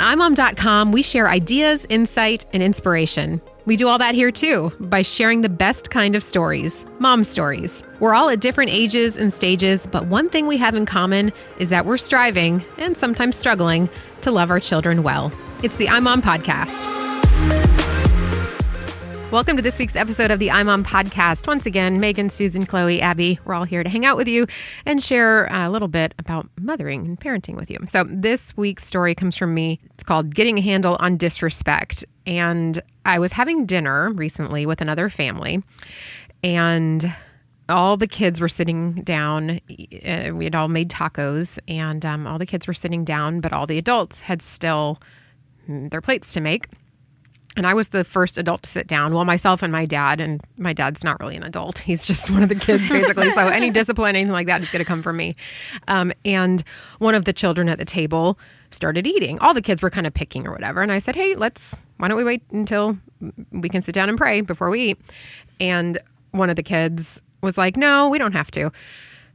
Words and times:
On 0.00 0.18
imom.com, 0.18 0.92
we 0.92 1.02
share 1.02 1.28
ideas, 1.28 1.84
insight, 1.88 2.46
and 2.52 2.62
inspiration. 2.62 3.40
We 3.66 3.76
do 3.76 3.88
all 3.88 3.98
that 3.98 4.14
here 4.14 4.30
too 4.30 4.72
by 4.78 5.02
sharing 5.02 5.42
the 5.42 5.48
best 5.48 5.90
kind 5.90 6.14
of 6.14 6.22
stories, 6.22 6.86
mom 7.00 7.24
stories. 7.24 7.82
We're 7.98 8.14
all 8.14 8.28
at 8.28 8.40
different 8.40 8.70
ages 8.70 9.16
and 9.16 9.32
stages, 9.32 9.86
but 9.86 10.06
one 10.06 10.28
thing 10.28 10.46
we 10.46 10.56
have 10.58 10.74
in 10.74 10.86
common 10.86 11.32
is 11.58 11.70
that 11.70 11.84
we're 11.84 11.96
striving 11.96 12.64
and 12.78 12.96
sometimes 12.96 13.36
struggling 13.36 13.88
to 14.20 14.30
love 14.30 14.50
our 14.50 14.60
children 14.60 15.02
well. 15.02 15.32
It's 15.64 15.76
the 15.76 15.86
iMom 15.86 16.20
Podcast. 16.20 17.07
Welcome 19.30 19.56
to 19.56 19.62
this 19.62 19.78
week's 19.78 19.94
episode 19.94 20.30
of 20.30 20.38
the 20.38 20.50
I'm 20.50 20.68
iMom 20.68 20.84
Podcast. 20.84 21.46
Once 21.46 21.66
again, 21.66 22.00
Megan, 22.00 22.30
Susan, 22.30 22.64
Chloe, 22.64 23.02
Abby, 23.02 23.38
we're 23.44 23.52
all 23.52 23.64
here 23.64 23.84
to 23.84 23.90
hang 23.90 24.06
out 24.06 24.16
with 24.16 24.26
you 24.26 24.46
and 24.86 25.02
share 25.02 25.46
a 25.50 25.68
little 25.68 25.86
bit 25.86 26.14
about 26.18 26.48
mothering 26.58 27.04
and 27.04 27.20
parenting 27.20 27.54
with 27.54 27.70
you. 27.70 27.76
So, 27.88 28.04
this 28.04 28.56
week's 28.56 28.86
story 28.86 29.14
comes 29.14 29.36
from 29.36 29.52
me. 29.52 29.80
It's 29.92 30.02
called 30.02 30.34
Getting 30.34 30.56
a 30.56 30.62
Handle 30.62 30.96
on 30.98 31.18
Disrespect. 31.18 32.06
And 32.26 32.80
I 33.04 33.18
was 33.18 33.32
having 33.32 33.66
dinner 33.66 34.10
recently 34.14 34.64
with 34.64 34.80
another 34.80 35.10
family, 35.10 35.62
and 36.42 37.14
all 37.68 37.98
the 37.98 38.08
kids 38.08 38.40
were 38.40 38.48
sitting 38.48 39.02
down. 39.02 39.60
Uh, 40.06 40.30
We 40.32 40.44
had 40.44 40.54
all 40.54 40.68
made 40.68 40.88
tacos, 40.88 41.58
and 41.68 42.04
um, 42.06 42.26
all 42.26 42.38
the 42.38 42.46
kids 42.46 42.66
were 42.66 42.72
sitting 42.72 43.04
down, 43.04 43.40
but 43.40 43.52
all 43.52 43.66
the 43.66 43.76
adults 43.76 44.22
had 44.22 44.40
still 44.40 44.98
mm, 45.68 45.90
their 45.90 46.00
plates 46.00 46.32
to 46.32 46.40
make. 46.40 46.68
And 47.58 47.66
I 47.66 47.74
was 47.74 47.88
the 47.88 48.04
first 48.04 48.38
adult 48.38 48.62
to 48.62 48.70
sit 48.70 48.86
down. 48.86 49.12
Well, 49.12 49.24
myself 49.24 49.62
and 49.62 49.72
my 49.72 49.84
dad, 49.84 50.20
and 50.20 50.40
my 50.56 50.72
dad's 50.72 51.02
not 51.02 51.18
really 51.20 51.36
an 51.36 51.42
adult. 51.42 51.78
He's 51.88 52.06
just 52.06 52.30
one 52.30 52.42
of 52.42 52.48
the 52.48 52.54
kids, 52.54 52.88
basically. 52.90 53.30
so 53.32 53.48
any 53.48 53.70
discipline, 53.70 54.16
anything 54.16 54.32
like 54.32 54.46
that 54.46 54.62
is 54.62 54.70
going 54.70 54.78
to 54.78 54.84
come 54.84 55.02
from 55.02 55.16
me. 55.16 55.34
Um, 55.88 56.12
and 56.24 56.62
one 56.98 57.14
of 57.14 57.24
the 57.24 57.32
children 57.32 57.68
at 57.68 57.78
the 57.78 57.84
table 57.84 58.38
started 58.70 59.06
eating. 59.06 59.38
All 59.40 59.54
the 59.54 59.62
kids 59.62 59.82
were 59.82 59.90
kind 59.90 60.06
of 60.06 60.14
picking 60.14 60.46
or 60.46 60.52
whatever. 60.52 60.82
And 60.82 60.92
I 60.92 61.00
said, 61.00 61.16
hey, 61.16 61.34
let's, 61.34 61.74
why 61.96 62.08
don't 62.08 62.16
we 62.16 62.24
wait 62.24 62.42
until 62.52 62.96
we 63.50 63.68
can 63.68 63.82
sit 63.82 63.94
down 63.94 64.08
and 64.08 64.16
pray 64.16 64.40
before 64.40 64.70
we 64.70 64.90
eat? 64.90 65.00
And 65.58 65.98
one 66.30 66.50
of 66.50 66.56
the 66.56 66.62
kids 66.62 67.20
was 67.42 67.58
like, 67.58 67.76
no, 67.76 68.08
we 68.08 68.18
don't 68.18 68.32
have 68.32 68.50
to. 68.52 68.70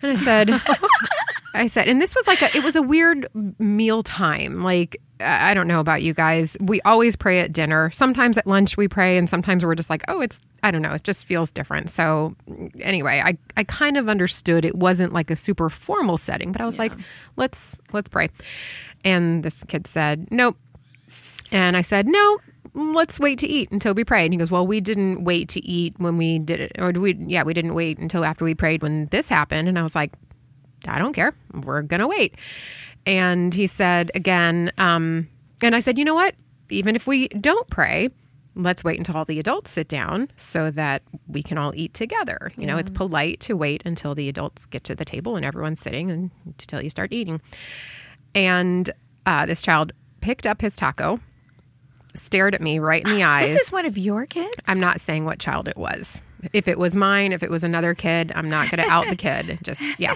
And 0.01 0.11
I 0.11 0.15
said, 0.15 0.49
I 1.53 1.67
said, 1.67 1.87
and 1.87 2.01
this 2.01 2.15
was 2.15 2.25
like 2.27 2.41
a, 2.41 2.55
it 2.57 2.63
was 2.63 2.75
a 2.75 2.81
weird 2.81 3.27
meal 3.59 4.01
time. 4.01 4.63
Like, 4.63 5.01
I 5.19 5.53
don't 5.53 5.67
know 5.67 5.79
about 5.79 6.01
you 6.01 6.13
guys. 6.13 6.57
We 6.59 6.81
always 6.81 7.15
pray 7.15 7.39
at 7.39 7.53
dinner. 7.53 7.91
Sometimes 7.91 8.37
at 8.37 8.47
lunch 8.47 8.77
we 8.77 8.87
pray, 8.87 9.17
and 9.17 9.29
sometimes 9.29 9.63
we're 9.63 9.75
just 9.75 9.89
like, 9.89 10.03
oh, 10.07 10.21
it's, 10.21 10.41
I 10.63 10.71
don't 10.71 10.81
know, 10.81 10.93
it 10.93 11.03
just 11.03 11.25
feels 11.25 11.51
different. 11.51 11.89
So, 11.89 12.35
anyway, 12.79 13.21
I, 13.23 13.37
I 13.55 13.63
kind 13.63 13.97
of 13.97 14.09
understood 14.09 14.65
it 14.65 14.75
wasn't 14.75 15.13
like 15.13 15.29
a 15.29 15.35
super 15.35 15.69
formal 15.69 16.17
setting, 16.17 16.51
but 16.51 16.61
I 16.61 16.65
was 16.65 16.79
like, 16.79 16.93
let's, 17.37 17.79
let's 17.91 18.09
pray. 18.09 18.29
And 19.03 19.43
this 19.43 19.63
kid 19.63 19.87
said, 19.87 20.27
nope. 20.31 20.57
And 21.51 21.77
I 21.77 21.81
said, 21.83 22.07
no, 22.07 22.39
let's 22.73 23.19
wait 23.19 23.37
to 23.39 23.47
eat 23.47 23.71
until 23.71 23.93
we 23.93 24.03
pray. 24.03 24.25
And 24.25 24.33
he 24.33 24.37
goes, 24.37 24.49
well, 24.49 24.65
we 24.65 24.81
didn't 24.81 25.23
wait 25.23 25.49
to 25.49 25.63
eat 25.63 25.93
when 25.97 26.17
we 26.17 26.39
did 26.39 26.59
it. 26.59 26.71
Or 26.79 26.91
do 26.91 27.01
we, 27.01 27.15
yeah, 27.19 27.43
we 27.43 27.53
didn't 27.53 27.75
wait 27.75 27.99
until 27.99 28.25
after 28.25 28.43
we 28.43 28.55
prayed 28.55 28.81
when 28.81 29.05
this 29.07 29.29
happened. 29.29 29.67
And 29.67 29.77
I 29.77 29.83
was 29.83 29.95
like, 29.95 30.13
I 30.87 30.99
don't 30.99 31.13
care. 31.13 31.33
We're 31.53 31.81
going 31.81 31.99
to 31.99 32.07
wait. 32.07 32.35
And 33.05 33.53
he 33.53 33.67
said 33.67 34.11
again, 34.15 34.71
um, 34.77 35.27
and 35.61 35.75
I 35.75 35.79
said, 35.79 35.97
you 35.97 36.05
know 36.05 36.13
what? 36.13 36.35
Even 36.69 36.95
if 36.95 37.05
we 37.07 37.27
don't 37.27 37.69
pray, 37.69 38.09
let's 38.55 38.83
wait 38.83 38.97
until 38.97 39.17
all 39.17 39.25
the 39.25 39.39
adults 39.39 39.71
sit 39.71 39.87
down 39.87 40.29
so 40.35 40.71
that 40.71 41.01
we 41.27 41.43
can 41.43 41.57
all 41.57 41.73
eat 41.75 41.93
together. 41.93 42.51
You 42.57 42.65
know, 42.65 42.77
it's 42.77 42.91
polite 42.91 43.39
to 43.41 43.55
wait 43.55 43.83
until 43.85 44.15
the 44.15 44.29
adults 44.29 44.65
get 44.65 44.83
to 44.85 44.95
the 44.95 45.05
table 45.05 45.35
and 45.35 45.45
everyone's 45.45 45.79
sitting 45.79 46.11
and 46.11 46.31
until 46.45 46.81
you 46.81 46.89
start 46.89 47.13
eating. 47.13 47.41
And 48.35 48.89
uh, 49.25 49.45
this 49.45 49.61
child 49.61 49.91
picked 50.21 50.47
up 50.47 50.61
his 50.61 50.75
taco, 50.75 51.19
stared 52.15 52.55
at 52.55 52.61
me 52.61 52.79
right 52.79 53.03
in 53.03 53.15
the 53.15 53.23
eyes. 53.23 53.49
This 53.49 53.67
is 53.67 53.71
one 53.71 53.85
of 53.85 53.97
your 53.97 54.25
kids? 54.25 54.55
I'm 54.67 54.79
not 54.79 55.01
saying 55.01 55.25
what 55.25 55.39
child 55.39 55.67
it 55.67 55.77
was. 55.77 56.21
If 56.51 56.67
it 56.67 56.77
was 56.77 56.95
mine, 56.95 57.31
if 57.31 57.43
it 57.43 57.49
was 57.49 57.63
another 57.63 57.93
kid, 57.93 58.31
I'm 58.35 58.49
not 58.49 58.69
going 58.69 58.83
to 58.83 58.89
out 58.89 59.07
the 59.07 59.15
kid. 59.15 59.59
Just, 59.63 59.81
yeah. 59.99 60.15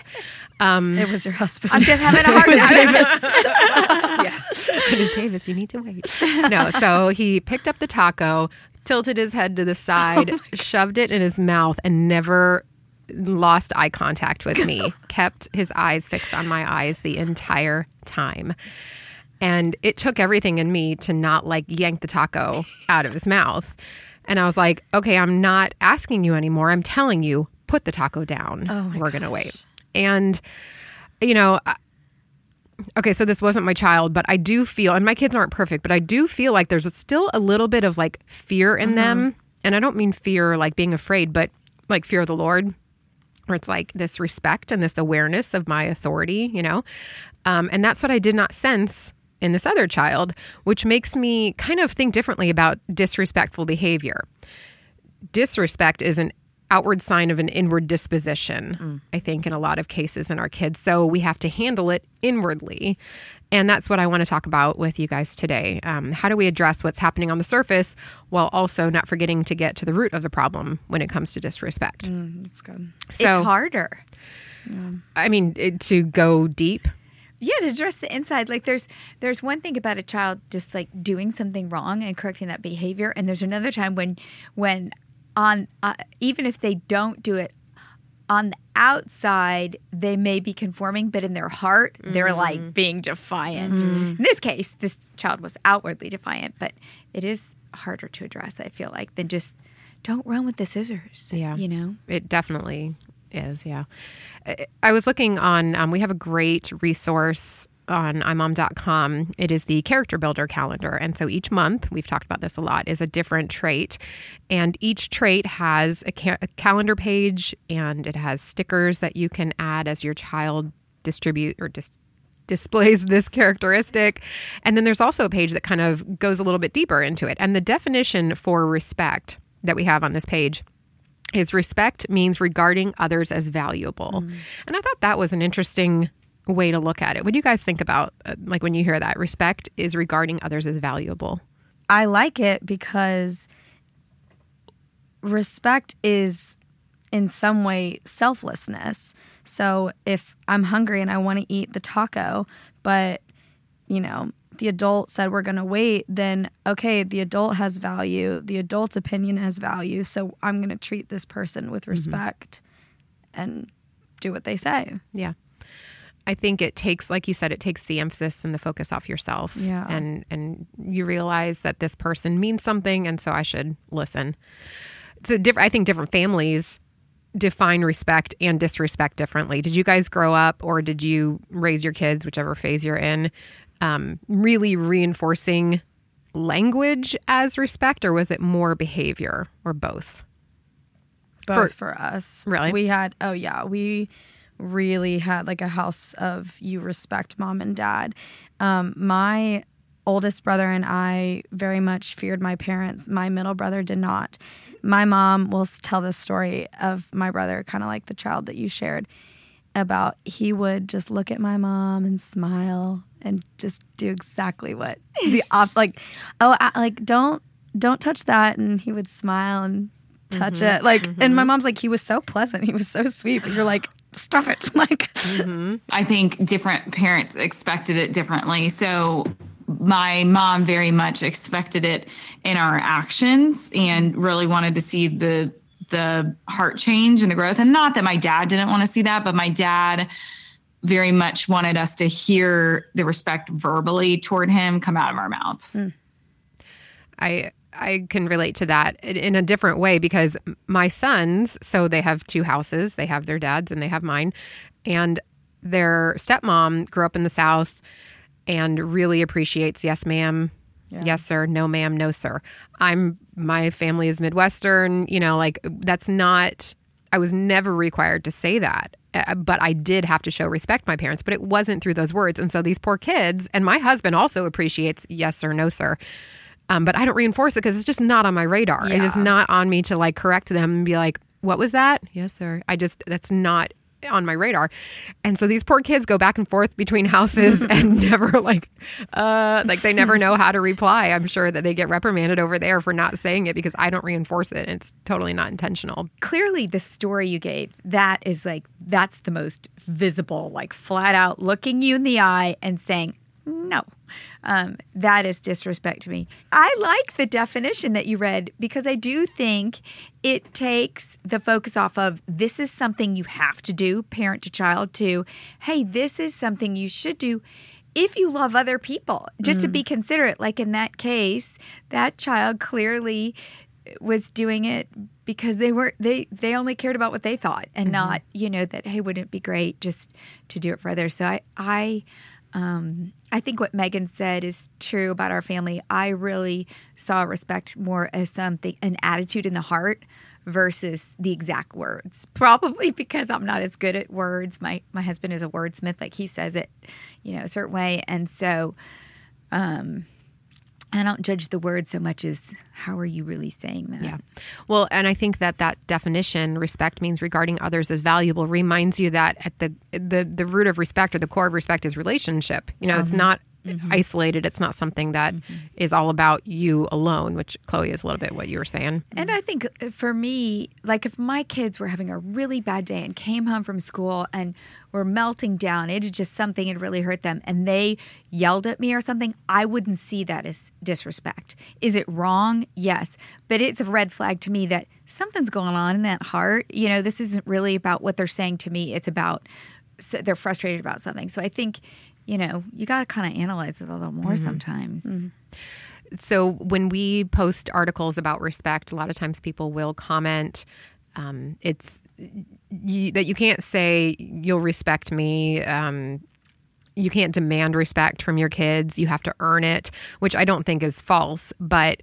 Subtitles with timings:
[0.60, 1.72] Um, It was your husband.
[1.74, 4.22] I'm just having a hard time.
[4.26, 4.70] yes.
[4.90, 6.06] Honey Davis, you need to wait.
[6.50, 8.50] No, so he picked up the taco,
[8.84, 12.66] tilted his head to the side, shoved it in his mouth, and never
[13.14, 14.94] lost eye contact with me.
[15.08, 18.54] Kept his eyes fixed on my eyes the entire time.
[19.40, 23.28] And it took everything in me to not like yank the taco out of his
[23.28, 23.76] mouth.
[24.28, 26.70] And I was like, okay, I'm not asking you anymore.
[26.70, 28.68] I'm telling you, put the taco down.
[29.00, 29.56] We're going to wait.
[29.96, 30.40] And,
[31.22, 31.60] you know,
[32.98, 35.82] okay, so this wasn't my child, but I do feel, and my kids aren't perfect,
[35.82, 39.36] but I do feel like there's still a little bit of like fear in them.
[39.64, 41.50] And I don't mean fear like being afraid, but
[41.90, 42.74] like fear of the Lord,
[43.48, 46.84] where it's like this respect and this awareness of my authority, you know?
[47.46, 50.34] Um, and that's what I did not sense in this other child,
[50.64, 54.22] which makes me kind of think differently about disrespectful behavior.
[55.32, 56.32] Disrespect is an
[56.70, 60.50] outward sign of an inward disposition, I think, in a lot of cases in our
[60.50, 60.80] kids.
[60.80, 62.98] So we have to handle it inwardly.
[63.52, 65.80] And that's what I want to talk about with you guys today.
[65.84, 67.96] Um, how do we address what's happening on the surface
[68.30, 71.32] while also not forgetting to get to the root of the problem when it comes
[71.34, 72.10] to disrespect?
[72.12, 72.92] That's good.
[73.10, 74.04] it's So, harder.
[75.16, 76.90] I mean, it, to go deep.
[77.40, 78.50] Yeah, to address the inside.
[78.50, 78.88] Like there's
[79.20, 83.14] there's one thing about a child just like doing something wrong and correcting that behavior,
[83.16, 84.18] and there's another time when
[84.56, 84.92] when
[85.36, 87.52] on uh, even if they don't do it
[88.30, 93.80] on the outside, they may be conforming, but in their heart, they're like being defiant.
[93.80, 96.74] In this case, this child was outwardly defiant, but
[97.14, 98.60] it is harder to address.
[98.60, 99.56] I feel like than just
[100.04, 101.32] don't run with the scissors.
[101.34, 101.56] Yeah.
[101.56, 101.96] you know.
[102.08, 102.96] It definitely
[103.32, 103.86] is, yeah.
[104.84, 109.32] I- was looking on, um, we have a great resource on imom.com.
[109.38, 110.96] It is the character builder calendar.
[110.96, 113.98] And so each month, we've talked about this a lot, is a different trait.
[114.50, 119.30] And each trait has a, ca- a calendar page and it has stickers that you
[119.30, 120.72] can add as your child
[121.04, 121.92] distribute or dis-
[122.48, 124.22] displays this characteristic.
[124.64, 127.28] And then there's also a page that kind of goes a little bit deeper into
[127.28, 127.38] it.
[127.40, 130.64] And the definition for respect that we have on this page
[131.34, 134.24] is respect means regarding others as valuable.
[134.66, 136.10] And I thought that was an interesting
[136.48, 137.26] way to look at it.
[137.26, 140.40] What do you guys think about uh, like when you hear that respect is regarding
[140.42, 141.42] others as valuable?
[141.90, 143.48] I like it because
[145.22, 146.58] respect is
[147.12, 149.14] in some way selflessness.
[149.44, 152.46] So if I'm hungry and I want to eat the taco,
[152.84, 153.22] but
[153.88, 158.42] you know, the adult said we're going to wait, then okay, the adult has value.
[158.42, 160.04] The adult's opinion has value.
[160.04, 161.92] So I'm going to treat this person with mm-hmm.
[161.92, 162.62] respect
[163.34, 163.70] and
[164.22, 165.00] do what they say.
[165.14, 165.34] Yeah.
[166.28, 169.08] I think it takes, like you said, it takes the emphasis and the focus off
[169.08, 169.56] yourself.
[169.56, 169.86] Yeah.
[169.90, 174.36] And and you realize that this person means something, and so I should listen.
[175.26, 175.66] So different.
[175.66, 176.82] I think different families
[177.38, 179.62] define respect and disrespect differently.
[179.62, 183.32] Did you guys grow up, or did you raise your kids, whichever phase you're in,
[183.82, 185.82] um, really reinforcing
[186.34, 190.24] language as respect, or was it more behavior, or both?
[191.48, 192.44] both for, us.
[192.46, 192.72] Really?
[192.72, 194.10] We had oh yeah, we
[194.60, 198.14] really had like a house of you respect mom and dad.
[198.60, 199.64] Um, my
[200.06, 203.08] oldest brother and I very much feared my parents.
[203.08, 204.38] My middle brother did not.
[204.82, 208.56] My mom will tell this story of my brother, kind of like the child that
[208.56, 209.08] you shared,
[209.82, 215.00] about he would just look at my mom and smile and just do exactly what
[215.24, 216.00] the op like
[216.40, 217.42] oh I, like don't
[217.78, 218.58] don't touch that.
[218.58, 219.90] And he would smile and
[220.30, 220.78] touch mm-hmm.
[220.78, 220.84] it.
[220.84, 221.48] Like and my mm-hmm.
[221.48, 222.64] mom's like he was so pleasant.
[222.64, 223.44] He was so sweet.
[223.44, 224.70] But you're like stop it.
[224.76, 225.76] Like mm-hmm.
[225.90, 228.70] I think different parents expected it differently.
[228.70, 229.26] So
[229.68, 232.08] my mom very much expected it
[232.44, 235.52] in our actions and really wanted to see the
[235.90, 237.60] the heart change and the growth.
[237.60, 240.08] And not that my dad didn't want to see that, but my dad
[240.84, 245.30] very much wanted us to hear the respect verbally toward him come out of our
[245.30, 245.80] mouths.
[245.80, 245.88] Hmm.
[247.20, 250.36] I I can relate to that in- in a different way because
[250.66, 254.34] my sons, so they have two houses, they have their dad's and they have mine,
[254.86, 255.20] and
[255.62, 257.82] their stepmom grew up in the South
[258.48, 260.50] and really appreciates yes ma'am,
[260.92, 262.42] yes sir, no ma'am, no sir.
[262.80, 266.74] I'm my family is Midwestern, you know, like that's not
[267.14, 268.96] I was never required to say that.
[269.14, 271.94] Uh, But I did have to show respect to my parents, but it wasn't through
[271.94, 272.40] those words.
[272.40, 275.98] And so these poor kids, and my husband also appreciates yes sir, no sir.
[276.70, 278.92] Um, but I don't reinforce it because it's just not on my radar.
[278.92, 282.02] It is not on me to like correct them and be like, "What was that?"
[282.12, 282.62] Yes, sir.
[282.68, 283.74] I just that's not
[284.08, 284.70] on my radar.
[285.24, 288.70] And so these poor kids go back and forth between houses and never like,
[289.14, 291.08] uh, like they never know how to reply.
[291.10, 294.04] I'm sure that they get reprimanded over there for not saying it because I don't
[294.04, 294.70] reinforce it.
[294.70, 296.10] It's totally not intentional.
[296.22, 301.40] clearly the story you gave that is like that's the most visible like flat out
[301.40, 303.82] looking you in the eye and saying no
[304.48, 306.28] um, that is disrespect to me.
[306.52, 309.82] I like the definition that you read because i do think
[310.24, 314.50] it takes the focus off of this is something you have to do parent to
[314.50, 315.26] child to
[315.62, 317.42] hey this is something you should do
[317.94, 320.40] if you love other people just to be considerate.
[320.40, 321.58] Like in that case
[321.90, 323.34] that child clearly
[324.00, 324.88] was doing it
[325.26, 328.66] because they were they they only cared about what they thought and not you know
[328.66, 330.14] that hey wouldn't it be great just
[330.50, 331.16] to do it for others?
[331.16, 332.04] So i i
[332.54, 335.82] um i think what megan said is true about our family.
[335.90, 340.04] I really saw respect more as something an attitude in the heart
[340.46, 342.26] versus the exact words.
[342.34, 344.62] Probably because i'm not as good at words.
[344.62, 346.70] My my husband is a wordsmith like he says it
[347.24, 348.04] you know a certain way.
[348.08, 348.76] And so
[349.52, 350.06] um
[350.94, 354.04] I don't judge the word so much as how are you really saying that?
[354.04, 354.18] Yeah.
[354.68, 359.10] Well, and I think that that definition, respect means regarding others as valuable, reminds you
[359.10, 362.72] that at the the the root of respect or the core of respect is relationship.
[362.80, 363.18] You know, it's mm-hmm.
[363.18, 363.42] not
[363.92, 364.46] isolated.
[364.46, 365.36] It's not something that
[365.76, 369.04] is all about you alone, which Chloe is a little bit what you were saying.
[369.16, 372.86] And I think uh, for me, like if my kids were having a really bad
[372.86, 374.56] day and came home from school and
[374.92, 377.98] were melting down, it is just something that really hurt them, and they
[378.30, 381.56] yelled at me or something, I wouldn't see that as disrespect.
[381.82, 382.66] Is it wrong?
[382.76, 383.18] Yes.
[383.48, 386.66] But it's a red flag to me that something's going on in that heart.
[386.70, 389.48] You know, this isn't really about what they're saying to me, it's about
[390.00, 391.28] so they're frustrated about something.
[391.30, 391.80] So I think,
[392.28, 395.08] you know, you got to kind of analyze it a little more sometimes.
[396.14, 400.66] so when we post articles about respect, a lot of times people will comment.
[401.16, 402.04] Um, it's
[402.86, 405.64] you, that you can't say you'll respect me.
[405.64, 406.22] Um,
[406.96, 409.00] you can't demand respect from your kids.
[409.00, 411.54] You have to earn it, which I don't think is false.
[411.60, 412.02] But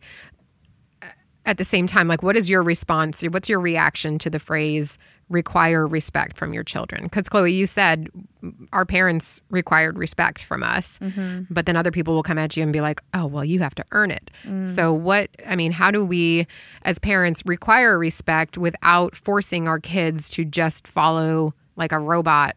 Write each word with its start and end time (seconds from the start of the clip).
at 1.44 1.58
the 1.58 1.64
same 1.64 1.86
time, 1.86 2.08
like, 2.08 2.22
what 2.22 2.36
is 2.36 2.48
your 2.48 2.62
response? 2.62 3.22
What's 3.22 3.48
your 3.48 3.60
reaction 3.60 4.18
to 4.20 4.30
the 4.30 4.38
phrase 4.38 4.98
require 5.28 5.86
respect 5.86 6.36
from 6.36 6.52
your 6.52 6.64
children? 6.64 7.04
Because, 7.04 7.28
Chloe, 7.28 7.52
you 7.52 7.66
said 7.66 8.08
our 8.72 8.84
parents 8.84 9.40
required 9.50 9.98
respect 9.98 10.42
from 10.42 10.62
us, 10.62 10.98
mm-hmm. 10.98 11.42
but 11.50 11.66
then 11.66 11.76
other 11.76 11.90
people 11.90 12.14
will 12.14 12.22
come 12.22 12.38
at 12.38 12.56
you 12.56 12.62
and 12.62 12.72
be 12.72 12.80
like, 12.80 13.02
oh, 13.14 13.26
well, 13.26 13.44
you 13.44 13.60
have 13.60 13.74
to 13.74 13.84
earn 13.92 14.10
it. 14.10 14.30
Mm. 14.44 14.68
So, 14.68 14.92
what, 14.92 15.30
I 15.46 15.56
mean, 15.56 15.72
how 15.72 15.90
do 15.90 16.04
we 16.04 16.46
as 16.82 16.98
parents 16.98 17.42
require 17.46 17.98
respect 17.98 18.58
without 18.58 19.16
forcing 19.16 19.66
our 19.68 19.80
kids 19.80 20.28
to 20.30 20.44
just 20.44 20.86
follow 20.86 21.54
like 21.76 21.92
a 21.92 21.98
robot, 21.98 22.56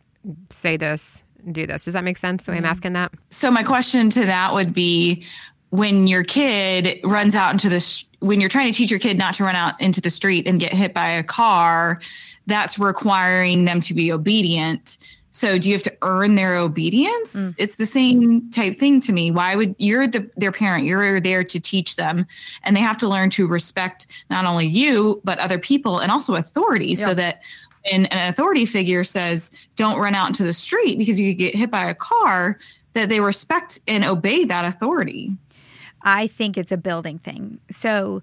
say 0.50 0.78
this, 0.78 1.24
do 1.52 1.66
this? 1.66 1.86
Does 1.86 1.94
that 1.94 2.04
make 2.04 2.18
sense? 2.18 2.46
The 2.46 2.52
So, 2.52 2.58
I'm 2.58 2.64
mm. 2.64 2.68
asking 2.68 2.94
that. 2.94 3.14
So 3.30 3.50
my 3.50 3.64
question 3.64 4.10
to 4.12 4.26
that 4.26 4.54
would 4.54 4.74
be 4.74 5.24
when 5.70 6.08
your 6.08 6.24
kid 6.24 7.00
runs 7.04 7.36
out 7.36 7.52
into 7.52 7.70
the 7.70 8.04
when 8.20 8.40
you're 8.40 8.50
trying 8.50 8.72
to 8.72 8.78
teach 8.78 8.90
your 8.90 9.00
kid 9.00 9.18
not 9.18 9.36
to 9.36 9.44
run 9.44 9.56
out 9.56 9.80
into 9.80 10.02
the 10.02 10.10
street 10.10 10.48
and 10.48 10.60
get 10.60 10.74
hit 10.74 10.94
by 10.94 11.08
a 11.08 11.24
car, 11.24 12.02
that's 12.48 12.80
requiring 12.80 13.66
them 13.66 13.80
to 13.82 13.94
be 13.94 14.12
obedient. 14.12 14.98
So 15.32 15.60
do 15.60 15.70
you 15.70 15.76
have 15.76 15.84
to 15.84 15.96
earn 16.02 16.34
their 16.34 16.56
obedience? 16.56 17.36
Mm. 17.36 17.56
It's 17.60 17.76
the 17.76 17.86
same 17.86 18.50
type 18.50 18.74
thing 18.74 19.00
to 19.02 19.14
me. 19.14 19.30
Why 19.30 19.56
would 19.56 19.76
you're 19.78 20.08
the 20.08 20.28
their 20.36 20.52
parent, 20.52 20.86
you're 20.86 21.20
there 21.20 21.44
to 21.44 21.60
teach 21.60 21.96
them 21.96 22.26
and 22.64 22.76
they 22.76 22.82
have 22.82 22.98
to 23.00 23.08
learn 23.08 23.30
to 23.32 23.46
respect 23.46 24.08
not 24.32 24.46
only 24.46 24.66
you 24.66 25.22
but 25.24 25.38
other 25.38 25.60
people 25.60 26.00
and 26.00 26.12
also 26.12 26.34
authority 26.36 26.96
so 26.96 27.14
that 27.14 27.44
when 27.92 28.06
an 28.08 28.30
authority 28.30 28.66
figure 28.66 29.04
says, 29.04 29.52
don't 29.76 30.00
run 30.00 30.16
out 30.16 30.28
into 30.28 30.44
the 30.44 30.54
street 30.54 30.98
because 30.98 31.20
you 31.20 31.32
could 31.32 31.40
get 31.40 31.56
hit 31.56 31.72
by 31.72 31.86
a 31.86 31.94
car, 31.94 32.58
that 32.94 33.10
they 33.10 33.20
respect 33.20 33.80
and 33.88 34.04
obey 34.04 34.44
that 34.46 34.66
authority. 34.66 35.32
I 36.02 36.28
think 36.28 36.58
it's 36.58 36.72
a 36.72 36.78
building 36.78 37.20
thing. 37.20 37.60
So, 37.70 38.22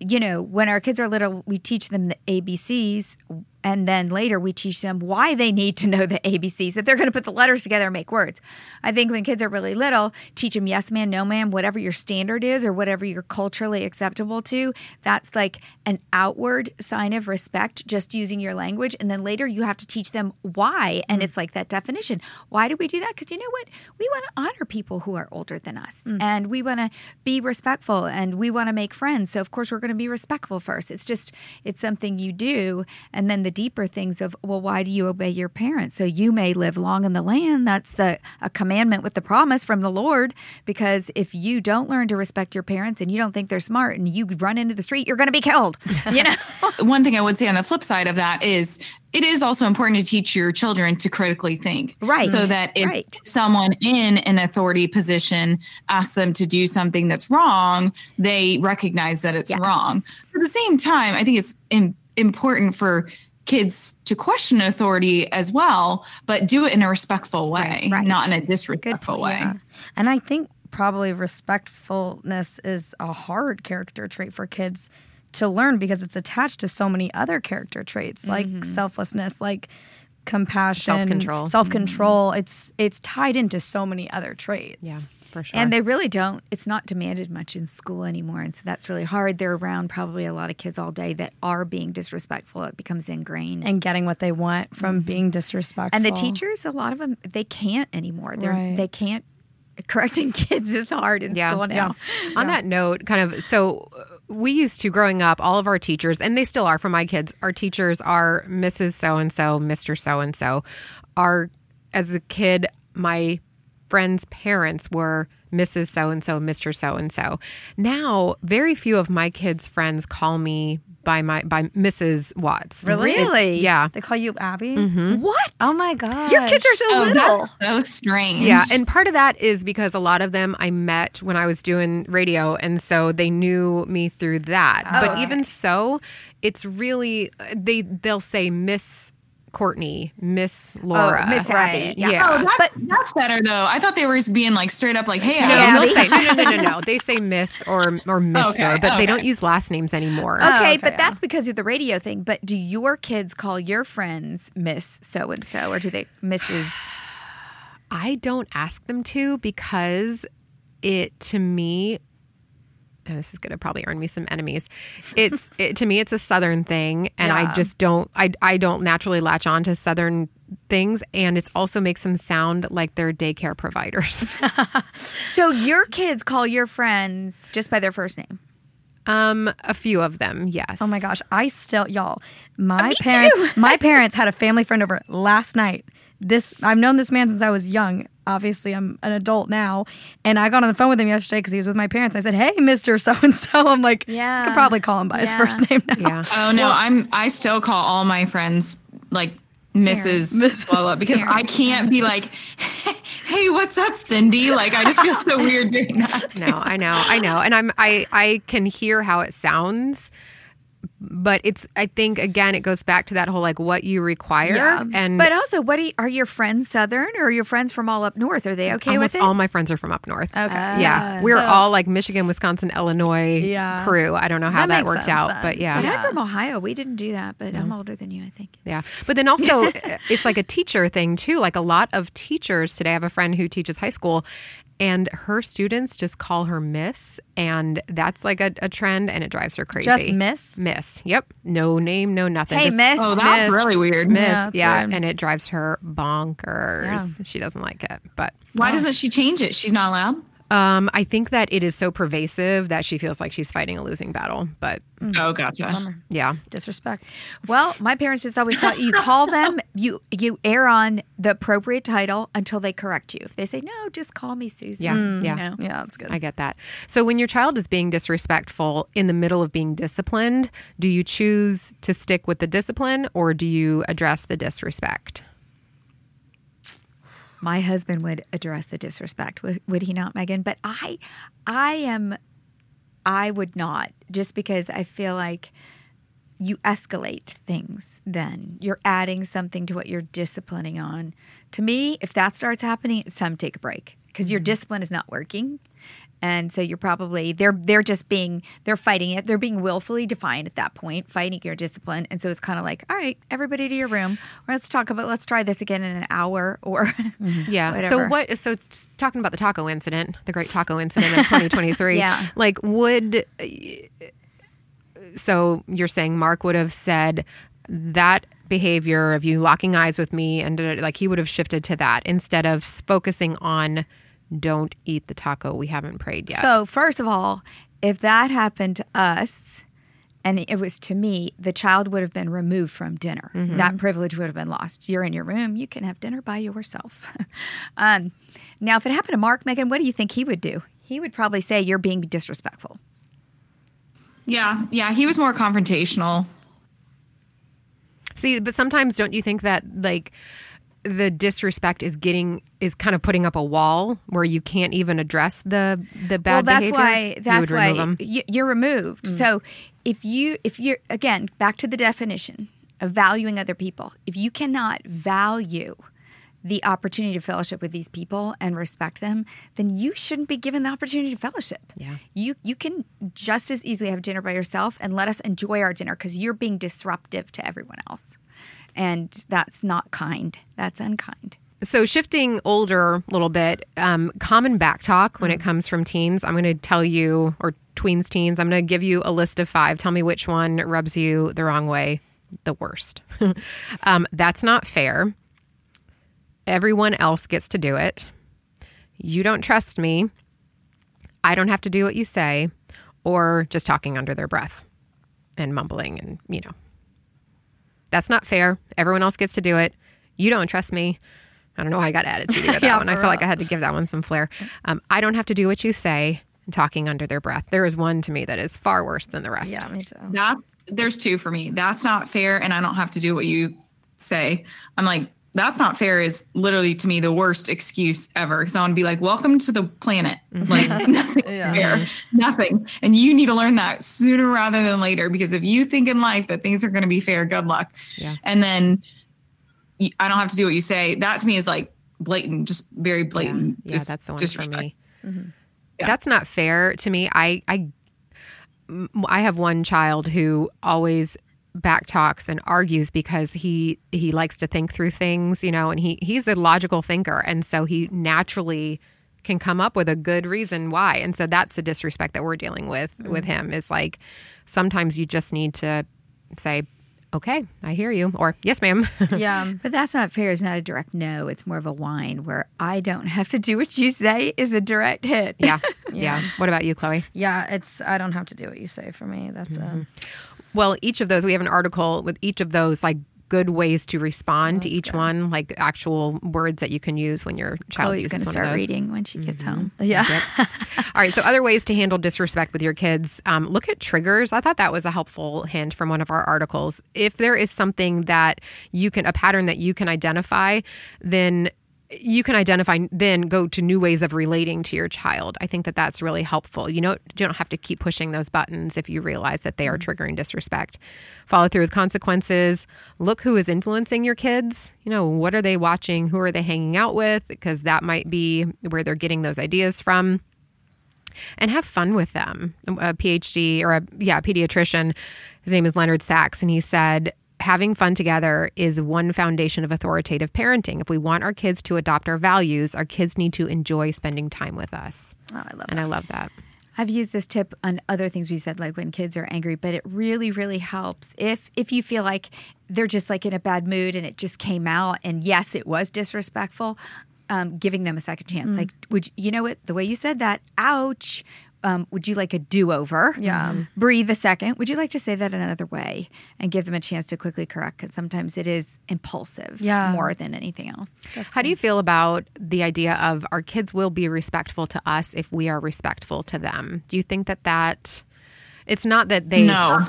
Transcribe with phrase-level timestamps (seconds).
[0.00, 3.16] you know, when our kids are little, we teach them the ABCs.
[3.64, 6.96] And then later we teach them why they need to know the ABCs, that they're
[6.96, 8.40] going to put the letters together and make words.
[8.82, 11.92] I think when kids are really little, teach them yes, ma'am, no, ma'am, whatever your
[11.92, 14.74] standard is or whatever you're culturally acceptable to.
[15.02, 18.94] That's like an outward sign of respect, just using your language.
[19.00, 21.02] And then later you have to teach them why.
[21.08, 21.24] And mm.
[21.24, 22.20] it's like that definition.
[22.50, 23.14] Why do we do that?
[23.16, 23.68] Because you know what?
[23.98, 26.20] We want to honor people who are older than us mm.
[26.20, 26.90] and we want to
[27.24, 29.30] be respectful and we want to make friends.
[29.30, 30.90] So, of course, we're going to be respectful first.
[30.90, 31.32] It's just,
[31.64, 32.84] it's something you do.
[33.12, 36.32] And then the deeper things of well why do you obey your parents so you
[36.32, 39.90] may live long in the land that's the a commandment with the promise from the
[39.90, 40.34] lord
[40.64, 43.96] because if you don't learn to respect your parents and you don't think they're smart
[43.96, 45.76] and you run into the street you're going to be killed
[46.10, 46.34] you know
[46.80, 48.78] One thing I would say on the flip side of that is
[49.12, 51.96] it is also important to teach your children to critically think.
[52.00, 52.28] Right.
[52.28, 53.16] So that if Right.
[53.24, 59.36] someone in an authority position asks them to do something that's wrong, they recognize that
[59.36, 59.60] it's Yes.
[59.60, 60.02] wrong.
[60.34, 63.08] At the same time, I think it's im- important for
[63.46, 68.06] kids to question authority as well, but do it in a respectful way, right.
[68.06, 69.38] not in a disrespectful way.
[69.40, 69.54] Yeah.
[69.96, 74.88] And I think probably respectfulness is a hard character trait for kids
[75.32, 78.62] to learn because it's attached to so many other character traits like Mm-hmm.
[78.62, 79.68] selflessness, like
[80.24, 81.46] compassion, Self-control.
[81.48, 82.32] self-control.
[82.32, 84.78] It's it's tied into so many other traits.
[84.80, 85.00] Yeah,
[85.34, 85.60] for sure.
[85.60, 89.04] and they really don't it's not demanded much in school anymore and so that's really
[89.04, 92.76] hard they're around probably a lot of kids all day that are being disrespectful it
[92.76, 95.94] becomes ingrained And getting what they want from being disrespectful.
[95.94, 98.76] and the teachers a lot of them they can't anymore they're Right.
[98.76, 99.24] they can't
[99.88, 101.50] correcting kids is hard in Yeah.
[101.50, 101.96] school now
[102.36, 105.78] On that note, kind of, so uh, we used to growing up, all of our
[105.80, 108.92] teachers, and they still are for my kids, our teachers are Mrs.
[108.92, 109.98] So and so, Mr.
[109.98, 110.62] So and so.
[111.16, 111.50] Our,
[111.92, 113.40] as a kid, my
[113.88, 115.88] friends' parents were Mrs.
[115.88, 116.74] So and so, Mr.
[116.74, 117.38] So and so.
[117.76, 122.34] Now, very few of my kids' friends call me by my by Mrs.
[122.36, 122.82] Watts.
[122.82, 123.58] Really?
[123.58, 123.88] It- yeah.
[123.92, 124.74] they call you Abby.
[124.74, 125.20] Mm-hmm.
[125.20, 128.42] what Oh my god, your kids are so Oh, little that's so strange.
[128.42, 131.46] Yeah, and part of that is because a lot of them I met when I
[131.46, 134.88] was doing radio, and so they knew me through that.
[134.90, 135.22] but okay.
[135.22, 136.00] even so,
[136.40, 139.12] it's really they they'll say Miss
[139.54, 142.10] Courtney, Miss Laura, oh, Miss Abby, Right, yeah.
[142.10, 142.26] yeah.
[142.28, 143.64] Oh, that's, that's better though.
[143.64, 146.20] I thought they were just being like straight up like, "Hey, no, Abby." say, no,
[146.20, 146.80] no, no, no, no.
[146.86, 150.36] They say Miss or or Mister, Okay, but they don't use last names anymore.
[150.36, 150.96] Okay, oh, okay, but yeah.
[150.96, 152.22] that's because of the radio thing.
[152.22, 156.70] But do your kids call your friends Miss So and So, or do they Mrs.
[157.90, 160.26] I don't ask them to because
[160.82, 162.00] it to me
[163.06, 164.68] and this is going to probably earn me some enemies.
[165.16, 168.82] It's it, to me it's a southern thing and I just don't I I don't
[168.82, 170.28] naturally latch on to southern
[170.68, 174.26] things and it also makes them sound like they're daycare providers.
[174.96, 178.38] So your kids call your friends just by their first name.
[179.06, 180.78] um a few of them, yes.
[180.80, 182.22] Oh my gosh, I still y'all.
[182.56, 185.84] My me parents my parents had a family friend over last night.
[186.20, 188.06] This I've known this man since I was young.
[188.26, 189.84] Obviously, I'm an adult now,
[190.24, 192.16] and I got on the phone with him yesterday because he was with my parents.
[192.16, 194.42] I said, "Hey, Mister So and So." I'm like, Yeah.
[194.42, 196.08] I could probably call him by his first name now.
[196.08, 196.24] Yeah.
[196.36, 198.76] Oh no, I'm I still call all my friends
[199.10, 199.32] like
[199.74, 200.40] Mrs.
[200.40, 200.68] Mrs.
[200.68, 202.32] Blah, blah, because I can't be like,
[203.26, 204.52] hey, what's up, Cindy?
[204.52, 206.38] Like I just feel so weird doing that.
[206.38, 210.10] No, I know, I know, and I'm I I can hear how it sounds,
[211.00, 214.54] but it's I think again it goes back to that whole like what you require
[214.56, 214.84] Yeah.
[214.92, 217.88] and But also, what do you, are your friends Southern or are your friends from
[217.88, 218.46] all up north?
[218.46, 219.24] Are they okay almost with it?
[219.24, 220.30] all my friends are from up north.
[220.36, 220.54] Okay.
[220.80, 223.84] Yeah, ah, we're So- all like Michigan, Wisconsin, Illinois Yeah.
[223.84, 224.14] crew.
[224.14, 225.42] I don't know how That that, worked sense out, then.
[225.42, 225.94] but yeah, But yeah.
[225.96, 226.58] I'm from Ohio.
[226.58, 228.50] We didn't do that, but I'm older than you, I think.
[228.64, 228.82] Yeah.
[229.06, 229.64] But then also,
[230.10, 231.38] it's like a teacher thing too.
[231.40, 232.90] Like a lot of teachers today.
[232.90, 234.24] I have a friend who teaches high school,
[234.80, 239.30] and her students just call her Miss, and that's like a, a trend, and it
[239.30, 239.84] drives her crazy.
[239.86, 240.56] Just Miss?
[240.58, 241.02] Miss.
[241.04, 241.32] Yep.
[241.44, 242.58] No name, no nothing.
[242.58, 242.98] Hey, Just Miss.
[243.00, 244.10] Oh, that's really weird.
[244.10, 244.20] Miss.
[244.22, 244.94] Yeah, Yeah, weird.
[244.94, 247.24] and it drives her bonkers.
[247.26, 248.34] She doesn't like it, but.
[248.54, 249.54] Why doesn't she change it?
[249.54, 250.16] She's not allowed.
[250.50, 253.82] Um, I think that it is so pervasive that she feels like she's fighting a
[253.82, 254.48] losing battle.
[254.60, 254.82] But
[255.16, 255.94] Oh, gotcha.
[256.10, 257.02] yeah, Disrespect.
[257.48, 261.84] Well, my parents just always thought you call them, you you err on the appropriate
[261.84, 263.20] title until they correct you.
[263.22, 264.84] If they say no, just call me Susan.
[264.84, 265.34] Yeah, mm, you yeah.
[265.34, 265.56] know.
[265.58, 266.10] Yeah, that's good.
[266.10, 266.56] I get that.
[266.86, 271.02] So when your child is being disrespectful in the middle of being disciplined, do you
[271.02, 275.24] choose to stick with the discipline or do you address the disrespect?
[277.40, 280.98] my husband would address the disrespect would, would he not megan but i
[281.46, 282.16] i am
[283.04, 285.52] i would not just because i feel like
[286.38, 291.14] you escalate things then you're adding something to what you're disciplining on
[291.50, 294.44] to me if that starts happening it's time to take a break because your mm-hmm.
[294.44, 295.58] discipline is not working
[296.22, 300.46] and so you're probably they're they're just being they're fighting it they're being willfully defiant
[300.46, 303.68] at that point fighting your discipline and so it's kind of like all right everybody
[303.68, 304.16] to your room
[304.48, 306.86] or let's talk about let's try this again in an hour or
[307.20, 307.50] mm-hmm.
[307.50, 307.72] Yeah.
[307.72, 307.88] whatever.
[307.88, 308.38] So what?
[308.38, 311.98] So it's talking about the taco incident, the great taco incident of 2023.
[312.04, 312.20] Yeah.
[312.34, 313.24] Like would.
[315.16, 317.24] So you're saying Mark would have said
[317.68, 321.64] that behavior of you locking eyes with me and uh, like he would have shifted
[321.64, 323.86] to that instead of focusing on
[324.38, 326.40] don't eat the taco we haven't prayed yet.
[326.40, 327.42] So, first of all,
[327.82, 329.62] if that happened to us
[330.24, 333.30] and it was to me, the child would have been removed from dinner.
[333.34, 334.88] That privilege would have been lost.
[334.88, 337.14] You're in your room, you can have dinner by yourself.
[337.76, 338.12] um,
[338.60, 340.62] now, if it happened to Mark, Megan, what do you think he would do?
[340.80, 342.78] He would probably say, You're being disrespectful.
[344.26, 346.26] Yeah, yeah, he was more confrontational.
[348.14, 350.12] See, but sometimes don't you think that like
[350.84, 354.98] the disrespect is getting is kind of putting up a wall where you can't even
[354.98, 356.78] address the the bad well, that's behavior?
[356.78, 357.96] why that's would remove why 'em?
[358.00, 359.06] y- you're removed.
[359.06, 359.18] Mm.
[359.18, 359.42] So
[359.84, 362.48] if you if you're again back to the definition
[362.80, 365.74] of valuing other people, if you cannot value
[366.44, 369.24] the opportunity to fellowship with these people and respect them,
[369.56, 371.72] then you shouldn't be given the opportunity to fellowship.
[371.76, 371.96] Yeah.
[372.12, 372.84] You you can
[373.14, 376.34] just as easily have dinner by yourself and let us enjoy our dinner because you're
[376.34, 378.18] being disruptive to everyone else.
[378.76, 380.36] And that's not kind.
[380.56, 381.38] That's unkind.
[381.62, 386.22] So shifting older a little bit, um, common back talk when it comes from teens.
[386.22, 388.38] I'm going to tell you, or tweens, teens.
[388.38, 389.78] I'm going to give you a list of five.
[389.78, 392.00] Tell me which one rubs you the wrong way,
[392.42, 393.02] the worst.
[393.84, 395.14] um, that's not fair.
[396.46, 398.06] Everyone else gets to do it.
[398.98, 400.10] You don't trust me.
[401.22, 402.50] I don't have to do what you say,
[403.02, 404.64] or just talking under their breath
[405.38, 406.52] and mumbling, and you know,
[407.90, 408.58] that's not fair.
[408.76, 409.74] Everyone else gets to do it.
[410.16, 410.98] You don't trust me.
[411.56, 412.88] I don't know why I got attitude with that Yeah, one.
[412.88, 413.22] I for felt like.
[413.22, 414.28] I had to give that one some flair.
[414.64, 416.20] Um, I don't have to do what you say.
[416.46, 417.46] And talking under their breath.
[417.50, 419.50] There is one to me that is far worse than the rest.
[419.50, 419.96] Yeah, me too.
[420.10, 421.48] That's there's two for me.
[421.48, 423.54] That's not fair, and I don't have to do what you
[423.96, 424.44] say.
[424.76, 428.38] I'm like, that's not fair is literally to me the worst excuse ever.
[428.38, 430.18] Because I want to be like, welcome to the planet.
[430.32, 430.50] Mm-hmm.
[430.50, 432.66] Like nothing fair, nothing.
[432.82, 435.10] And you need to learn that sooner rather than later.
[435.10, 437.72] Because if you think in life that things are going to be fair, good luck.
[437.98, 438.14] Yeah.
[438.22, 438.82] And then
[439.98, 440.94] I don't have to do what you say.
[440.94, 443.58] That to me is like blatant, just very blatant.
[443.64, 444.62] Yeah, dis- that's the one for disrespect.
[444.62, 444.76] me.
[445.04, 445.28] Mm-hmm.
[445.80, 445.86] Yeah.
[445.86, 447.08] That's not fair to me.
[447.12, 447.68] I I
[449.06, 451.16] I have one child who always
[451.54, 455.78] back talks and argues because he he likes to think through things, you know, and
[455.78, 458.80] he he's a logical thinker, and so he naturally
[459.22, 460.96] can come up with a good reason why.
[460.96, 463.98] And so that's the disrespect that we're dealing with with him is like
[464.44, 465.86] sometimes you just need to
[466.36, 466.64] say,
[467.14, 468.86] "Okay, I hear you," or "Yes, ma'am."
[469.16, 469.52] Yeah.
[469.62, 470.30] But that's not fair.
[470.30, 471.28] It's not a direct no.
[471.28, 474.52] It's more of a whine where I don't have to do what you say is
[474.52, 475.36] a direct hit.
[475.38, 475.60] yeah,
[475.92, 476.20] yeah.
[476.36, 477.04] What about you, Chloe?
[477.12, 479.30] Yeah, it's I don't have to do what you say for me.
[479.32, 479.86] That's um
[480.54, 482.98] Well, each of those, we have an article with each of those, like
[483.30, 487.36] good ways to respond to each one, like actual words that you can use when
[487.36, 488.60] your child Chloe's uses going to one start of those.
[488.60, 489.72] reading when she gets home.
[489.80, 490.20] yeah.
[490.38, 490.46] All
[490.94, 491.12] right.
[491.12, 494.32] So, other ways to handle disrespect with your kids um, look at triggers.
[494.32, 496.80] I thought that was a helpful hint from one of our articles.
[496.94, 498.40] If there is something that
[498.70, 500.60] you can, a pattern that you can identify,
[501.00, 501.50] then
[501.90, 505.36] you can identify then go to new ways of relating to your child.
[505.40, 506.68] I think that that's really helpful.
[506.68, 509.68] You know you don't have to keep pushing those buttons if you realize that they
[509.68, 509.90] are mm-hmm.
[509.90, 510.78] triggering disrespect.
[511.26, 512.66] Follow through with consequences.
[512.98, 514.72] Look who is influencing your kids.
[514.84, 516.08] You know what are they watching?
[516.08, 517.26] Who are they hanging out with?
[517.28, 520.20] Because that might be where they're getting those ideas from.
[521.38, 522.54] And have fun with them.
[522.66, 524.96] A PhD or a yeah, pediatrician,
[525.42, 527.12] his name is Leonard Sax, and he said
[527.44, 530.80] having fun together is one foundation of authoritative parenting.
[530.80, 534.30] If we want our kids to adopt our values, our kids need to enjoy spending
[534.30, 535.14] time with us.
[535.32, 535.82] Oh, I love And that.
[535.82, 536.32] I love that.
[536.76, 539.74] I've used this tip on other things we've said, like when kids are angry, but
[539.74, 542.30] it really, really helps if if you feel like
[542.68, 545.66] they're just like in a bad mood and it just came out, and yes, it
[545.66, 546.76] was disrespectful.
[547.30, 549.56] Um, giving them a second chance, like, would you, you know what?
[549.64, 551.24] The way you said that, ouch.
[551.64, 553.16] Um, would you like a do over?
[553.18, 553.54] Yeah.
[553.76, 554.58] Breathe a second.
[554.58, 557.46] Would you like to say that another way and give them a chance to quickly
[557.46, 557.78] correct?
[557.78, 559.90] Because sometimes it is impulsive Yeah.
[559.92, 560.90] more than anything else.
[561.32, 565.14] How do you feel about the idea of our kids will be respectful to us
[565.14, 566.82] if we are respectful to them?
[566.88, 568.02] Do you think that that
[568.66, 569.80] it's not that they No.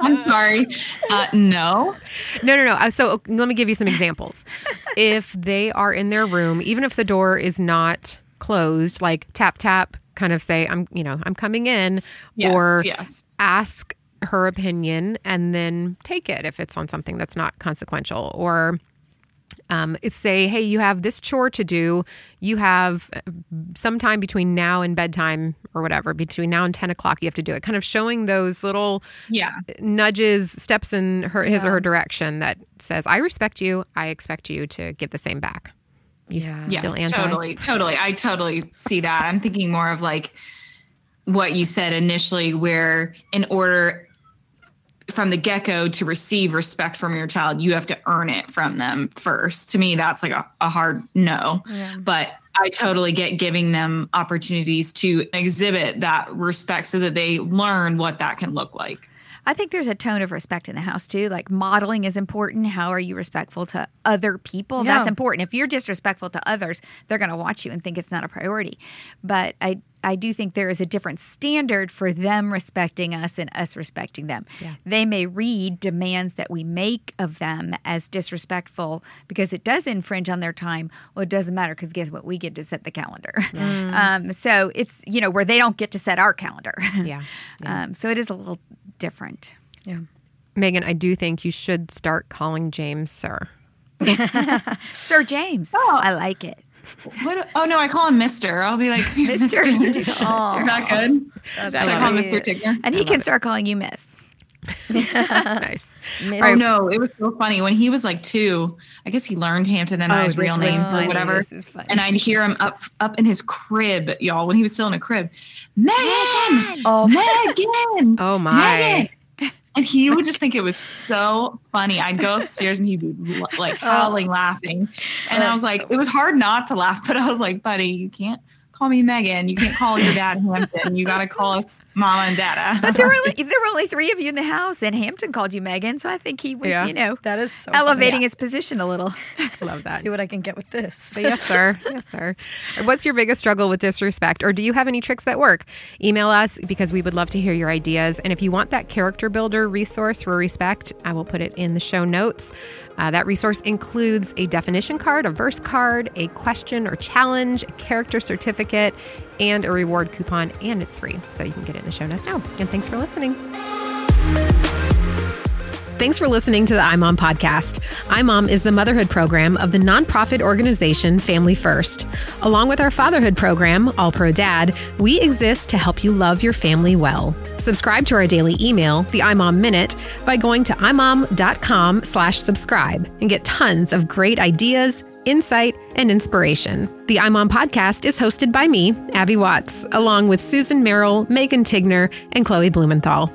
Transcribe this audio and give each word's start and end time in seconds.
I'm 0.00 0.24
sorry. 0.24 0.66
Uh, 1.10 1.26
no. 1.32 1.94
No, 2.42 2.56
no, 2.56 2.64
no. 2.64 2.72
Uh, 2.74 2.90
So 2.90 3.20
let 3.28 3.48
me 3.48 3.54
give 3.54 3.68
you 3.68 3.74
some 3.74 3.88
examples. 3.88 4.44
if 4.96 5.32
they 5.32 5.70
are 5.72 5.92
in 5.92 6.10
their 6.10 6.26
room, 6.26 6.60
even 6.62 6.84
if 6.84 6.96
the 6.96 7.04
door 7.04 7.38
is 7.38 7.58
not 7.60 8.20
closed, 8.46 9.02
like 9.02 9.26
tap 9.32 9.58
tap, 9.58 9.96
kind 10.14 10.32
of 10.32 10.40
say, 10.42 10.66
"I'm," 10.68 10.86
you 10.92 11.02
know, 11.04 11.18
"I'm 11.24 11.34
coming 11.34 11.66
in," 11.66 12.00
Yes, 12.36 12.52
or 12.54 12.82
yes. 12.84 13.24
ask 13.38 13.94
her 14.22 14.46
opinion 14.46 15.18
and 15.24 15.54
then 15.54 15.96
take 16.04 16.28
it 16.28 16.44
if 16.46 16.58
it's 16.58 16.76
on 16.76 16.88
something 16.88 17.18
that's 17.18 17.36
not 17.36 17.58
consequential 17.58 18.32
or 18.34 18.78
um, 19.68 19.96
it's 20.00 20.14
say, 20.16 20.46
hey, 20.46 20.60
you 20.60 20.78
have 20.78 21.02
this 21.02 21.20
chore 21.20 21.50
to 21.50 21.64
do. 21.64 22.02
You 22.40 22.56
have 22.56 23.10
uh, 23.14 23.20
sometime 23.76 24.20
between 24.20 24.54
now 24.54 24.80
and 24.80 24.94
bedtime 24.94 25.54
or 25.74 25.82
whatever, 25.82 26.14
between 26.14 26.50
now 26.50 26.64
and 26.64 26.72
10 26.72 26.88
o'clock, 26.90 27.18
you 27.20 27.26
have 27.26 27.34
to 27.34 27.42
do 27.42 27.52
it. 27.52 27.62
Kind 27.64 27.76
of 27.76 27.84
showing 27.84 28.26
those 28.26 28.62
little 28.62 29.02
Yeah. 29.28 29.52
nudges, 29.80 30.50
steps 30.52 30.92
in 30.92 31.24
her, 31.24 31.42
his 31.42 31.64
or 31.64 31.72
her 31.72 31.80
direction 31.80 32.38
that 32.38 32.58
says, 32.78 33.06
I 33.06 33.16
respect 33.18 33.60
you. 33.60 33.84
I 33.96 34.06
expect 34.08 34.48
you 34.50 34.66
to 34.68 34.92
give 34.94 35.10
the 35.10 35.18
same 35.18 35.40
back. 35.40 35.72
You 36.28 36.40
Yeah. 36.40 36.66
Yes, 36.68 36.96
anti? 36.96 37.16
totally, 37.16 37.54
totally. 37.54 37.96
I 37.98 38.12
totally 38.12 38.62
see 38.76 39.00
that. 39.00 39.24
I'm 39.26 39.40
thinking 39.40 39.70
more 39.70 39.90
of 39.90 40.00
like 40.00 40.32
what 41.24 41.52
you 41.52 41.64
said 41.64 41.92
initially, 41.92 42.54
where 42.54 43.14
in 43.32 43.46
order 43.50 44.08
from 45.10 45.30
the 45.30 45.36
get 45.36 45.64
go 45.64 45.88
to 45.88 46.04
receive 46.04 46.52
respect 46.52 46.96
from 46.96 47.14
your 47.14 47.26
child, 47.28 47.60
you 47.60 47.74
have 47.74 47.86
to 47.86 47.98
earn 48.06 48.28
it 48.28 48.50
from 48.50 48.78
them 48.78 49.08
first. 49.14 49.68
To 49.70 49.78
me, 49.78 49.94
that's 49.94 50.22
like 50.22 50.32
a, 50.32 50.44
a 50.60 50.68
hard 50.68 51.02
no. 51.14 51.62
But 51.98 52.30
I 52.58 52.70
totally 52.70 53.12
get 53.12 53.32
giving 53.32 53.72
them 53.72 54.08
opportunities 54.14 54.92
to 54.94 55.28
exhibit 55.32 56.00
that 56.00 56.32
respect 56.34 56.88
so 56.88 56.98
that 57.00 57.14
they 57.14 57.38
learn 57.38 57.98
what 57.98 58.18
that 58.18 58.38
can 58.38 58.52
look 58.52 58.74
like. 58.74 59.08
I 59.46 59.54
think 59.54 59.70
there's 59.70 59.86
a 59.86 59.94
tone 59.94 60.22
of 60.22 60.32
respect 60.32 60.68
in 60.68 60.74
the 60.74 60.80
house 60.80 61.06
too. 61.06 61.28
Like 61.28 61.50
modeling 61.50 62.04
is 62.04 62.16
important. 62.16 62.66
How 62.68 62.90
are 62.90 63.00
you 63.00 63.14
respectful 63.14 63.64
to 63.66 63.88
other 64.04 64.38
people? 64.38 64.82
That's 64.84 65.06
important. 65.08 65.42
If 65.46 65.54
you're 65.54 65.66
disrespectful 65.68 66.30
to 66.30 66.48
others, 66.48 66.82
they're 67.06 67.18
going 67.18 67.30
to 67.30 67.36
watch 67.36 67.64
you 67.64 67.70
and 67.70 67.82
think 67.82 67.96
it's 67.96 68.10
not 68.10 68.24
a 68.24 68.28
priority. 68.28 68.78
But 69.22 69.54
I 69.60 69.80
I 70.04 70.14
do 70.14 70.32
think 70.32 70.54
there 70.54 70.70
is 70.70 70.80
a 70.80 70.86
different 70.86 71.18
standard 71.18 71.90
for 71.90 72.12
them 72.12 72.52
respecting 72.52 73.12
us 73.12 73.38
and 73.38 73.50
us 73.56 73.76
respecting 73.76 74.28
them. 74.28 74.46
They 74.84 75.04
may 75.04 75.26
read 75.26 75.80
demands 75.80 76.34
that 76.34 76.48
we 76.48 76.62
make 76.62 77.12
of 77.18 77.40
them 77.40 77.74
as 77.84 78.08
disrespectful 78.08 79.02
because 79.26 79.52
it 79.52 79.64
does 79.64 79.84
infringe 79.84 80.28
on 80.28 80.38
their 80.38 80.52
time. 80.52 80.92
Well, 81.14 81.24
it 81.24 81.28
doesn't 81.28 81.54
matter 81.54 81.74
because 81.74 81.92
guess 81.92 82.12
what? 82.12 82.24
We 82.24 82.38
get 82.38 82.54
to 82.54 82.62
set 82.62 82.84
the 82.84 82.90
calendar. 82.90 83.32
Um, 83.56 84.32
so 84.32 84.70
it's 84.74 85.00
you 85.06 85.20
know 85.20 85.30
where 85.30 85.44
they 85.44 85.58
don't 85.58 85.76
get 85.76 85.90
to 85.92 85.98
set 85.98 86.18
our 86.18 86.32
calendar. 86.32 86.74
Yeah. 87.02 87.22
Um, 87.64 87.94
so 87.94 88.10
it 88.10 88.18
is 88.18 88.28
a 88.28 88.34
little 88.34 88.58
different. 88.98 89.54
Yeah. 89.84 90.00
Megan, 90.54 90.82
I 90.84 90.92
do 90.92 91.14
think 91.16 91.44
you 91.44 91.50
should 91.50 91.90
start 91.90 92.28
calling 92.28 92.70
James 92.70 93.10
sir. 93.10 93.48
Sir 94.94 95.24
James. 95.24 95.72
Oh. 95.74 96.00
I 96.02 96.12
like 96.14 96.44
it. 96.44 96.58
What? 97.22 97.48
Oh 97.54 97.64
no, 97.64 97.78
I 97.78 97.88
call 97.88 98.08
him 98.08 98.18
Mister. 98.18 98.62
I'll 98.62 98.76
be 98.76 98.90
like 98.90 99.04
Mister. 99.16 99.68
You 99.68 99.92
do. 99.92 100.00
Is 100.00 100.06
that 100.06 100.86
good? 100.88 101.30
Should 101.56 101.74
I 101.74 101.98
call 101.98 102.12
him 102.12 102.16
Mr. 102.16 102.40
Tigger? 102.42 102.76
And 102.84 102.94
he 102.94 103.04
can 103.04 103.20
start 103.20 103.42
calling 103.42 103.66
you 103.66 103.76
Miss. 103.76 104.04
nice. 104.90 105.94
Miss- 106.28 106.42
Oh 106.44 106.54
no, 106.54 106.88
it 106.88 106.98
was 106.98 107.12
so 107.18 107.32
funny 107.36 107.60
when 107.60 107.74
he 107.74 107.90
was 107.90 108.04
like 108.04 108.22
two. 108.22 108.76
I 109.04 109.10
guess 109.10 109.24
he 109.24 109.36
learned 109.36 109.66
Hampton 109.66 110.00
and 110.02 110.12
Oh, 110.12 110.16
I's 110.16 110.36
real 110.38 110.58
was 110.58 110.60
name 110.60 110.80
or 110.80 111.06
whatever. 111.06 111.42
This 111.42 111.52
is 111.52 111.68
funny. 111.70 111.86
And 111.90 112.00
I'd 112.00 112.14
hear 112.14 112.42
him 112.42 112.56
up 112.60 112.80
up 113.00 113.18
in 113.18 113.24
his 113.24 113.42
crib, 113.42 114.12
y'all, 114.20 114.46
when 114.46 114.56
he 114.56 114.62
was 114.62 114.72
still 114.72 114.86
in 114.86 114.92
a 114.94 114.98
crib. 114.98 115.30
Megan, 115.76 115.96
Oh. 116.84 117.06
Megan, 117.08 118.16
Oh, 118.20 118.38
my. 118.38 119.08
Megan. 119.40 119.52
And 119.76 119.84
he 119.84 120.08
would 120.10 120.24
just 120.24 120.38
think 120.38 120.54
it 120.54 120.62
was 120.62 120.76
so 120.76 121.60
funny. 121.72 122.00
I'd 122.00 122.18
go 122.18 122.40
upstairs 122.40 122.78
and 122.80 122.88
he'd 122.88 123.00
be 123.22 123.42
Oh. 123.42 123.46
like 123.58 123.76
howling, 123.78 124.26
laughing. 124.28 124.88
And 125.30 125.44
I 125.44 125.52
was 125.52 125.62
like, 125.62 125.84
it 125.90 125.96
was 125.96 126.08
hard 126.08 126.34
not 126.36 126.66
to 126.68 126.74
laugh, 126.74 127.02
but 127.06 127.16
I 127.16 127.28
was 127.28 127.40
like, 127.40 127.62
buddy, 127.62 127.88
you 127.88 128.08
can't 128.08 128.40
call 128.76 128.88
me 128.88 129.02
Megan. 129.02 129.48
You 129.48 129.56
can't 129.56 129.74
call 129.76 129.98
your 129.98 130.12
dad 130.14 130.38
Hampton. 130.42 130.96
You 130.96 131.04
got 131.06 131.18
to 131.18 131.26
call 131.26 131.52
us 131.52 131.84
Mama 131.94 132.22
and 132.22 132.36
Dada. 132.36 132.78
But 132.82 132.94
there 132.94 133.06
were 133.06 133.14
only, 133.14 133.32
there 133.32 133.60
were 133.60 133.68
only 133.68 133.86
three 133.86 134.12
of 134.12 134.20
you 134.20 134.28
in 134.28 134.34
the 134.34 134.42
house, 134.42 134.82
and 134.82 134.94
Hampton 134.94 135.32
called 135.32 135.52
you 135.52 135.62
Megan. 135.62 135.98
So 135.98 136.08
I 136.10 136.18
think 136.18 136.40
he 136.40 136.54
was, 136.54 136.68
Yeah. 136.68 136.86
you 136.86 136.92
know, 136.92 137.16
That 137.22 137.38
is 137.38 137.52
so 137.52 137.72
elevating 137.74 138.12
funny. 138.14 138.24
his 138.24 138.34
position 138.34 138.80
a 138.80 138.86
little. 138.86 139.12
Love 139.60 139.82
that. 139.84 140.02
See 140.02 140.10
what 140.10 140.20
I 140.20 140.26
can 140.26 140.40
get 140.40 140.56
with 140.56 140.68
this. 140.70 141.12
But 141.14 141.22
yes, 141.22 141.42
sir. 141.42 141.78
Yes, 141.90 142.04
sir. 142.10 142.36
What's 142.84 143.04
your 143.04 143.14
biggest 143.14 143.38
struggle 143.40 143.68
with 143.68 143.80
disrespect? 143.80 144.42
Or 144.44 144.52
do 144.52 144.62
you 144.62 144.72
have 144.74 144.86
any 144.88 145.00
tricks 145.00 145.24
that 145.24 145.38
work? 145.38 145.64
Email 146.02 146.28
us 146.28 146.58
because 146.66 146.92
we 146.92 147.00
would 147.00 147.14
love 147.14 147.30
to 147.30 147.40
hear 147.40 147.54
your 147.54 147.70
ideas. 147.70 148.18
And 148.18 148.32
if 148.32 148.42
you 148.42 148.50
want 148.50 148.70
that 148.70 148.88
character 148.88 149.28
builder 149.30 149.66
resource 149.68 150.22
for 150.22 150.36
respect, 150.36 150.92
I 151.04 151.12
will 151.14 151.24
put 151.24 151.40
it 151.40 151.54
in 151.54 151.72
the 151.74 151.80
show 151.80 152.04
notes. 152.04 152.52
Uh, 152.98 153.10
that 153.10 153.26
resource 153.26 153.60
includes 153.60 154.32
a 154.36 154.46
definition 154.46 154.98
card, 154.98 155.26
a 155.26 155.30
verse 155.30 155.60
card, 155.60 156.10
a 156.16 156.28
question 156.28 156.86
or 156.86 156.96
challenge, 156.96 157.62
a 157.62 157.72
character 157.72 158.20
certificate, 158.20 158.94
and 159.38 159.64
a 159.64 159.70
reward 159.72 160.12
coupon. 160.12 160.50
And 160.62 160.82
it's 160.82 160.98
free. 160.98 161.20
So 161.30 161.44
you 161.44 161.52
can 161.52 161.64
get 161.64 161.76
it 161.76 161.80
in 161.80 161.84
the 161.84 161.92
show 161.92 162.06
notes 162.06 162.26
now. 162.26 162.42
And 162.58 162.68
thanks 162.68 162.88
for 162.88 162.96
listening. 162.96 163.34
Thanks 165.98 166.18
for 166.18 166.28
listening 166.28 166.66
to 166.66 166.74
the 166.74 166.80
iMom 166.80 167.16
podcast. 167.16 167.80
iMom 168.08 168.50
is 168.50 168.62
the 168.62 168.70
motherhood 168.70 169.08
program 169.08 169.56
of 169.56 169.72
the 169.72 169.78
nonprofit 169.78 170.42
organization 170.42 171.18
Family 171.18 171.54
First. 171.54 172.06
Along 172.42 172.68
with 172.68 172.80
our 172.80 172.90
fatherhood 172.90 173.34
program, 173.34 173.90
All 173.96 174.12
Pro 174.12 174.30
Dad, 174.30 174.76
we 174.98 175.18
exist 175.18 175.70
to 175.70 175.78
help 175.78 176.04
you 176.04 176.12
love 176.12 176.42
your 176.42 176.52
family 176.52 176.96
well. 176.96 177.34
Subscribe 177.56 178.04
to 178.06 178.14
our 178.14 178.26
daily 178.26 178.56
email, 178.60 179.04
the 179.04 179.20
iMom 179.20 179.56
Minute, 179.56 179.96
by 180.26 180.36
going 180.36 180.64
to 180.64 180.74
imom.com 180.74 182.04
slash 182.04 182.40
subscribe 182.40 183.06
and 183.22 183.30
get 183.30 183.42
tons 183.46 183.94
of 183.94 184.06
great 184.06 184.38
ideas, 184.38 185.02
insight, 185.24 185.74
and 185.94 186.10
inspiration. 186.10 186.90
The 187.06 187.16
iMom 187.16 187.48
podcast 187.48 188.04
is 188.04 188.20
hosted 188.20 188.52
by 188.52 188.68
me, 188.68 188.94
Abby 189.14 189.36
Watts, 189.36 189.86
along 189.92 190.28
with 190.28 190.42
Susan 190.42 190.82
Merrill, 190.82 191.26
Megan 191.30 191.64
Tigner, 191.64 192.12
and 192.32 192.44
Chloe 192.44 192.68
Blumenthal. 192.68 193.32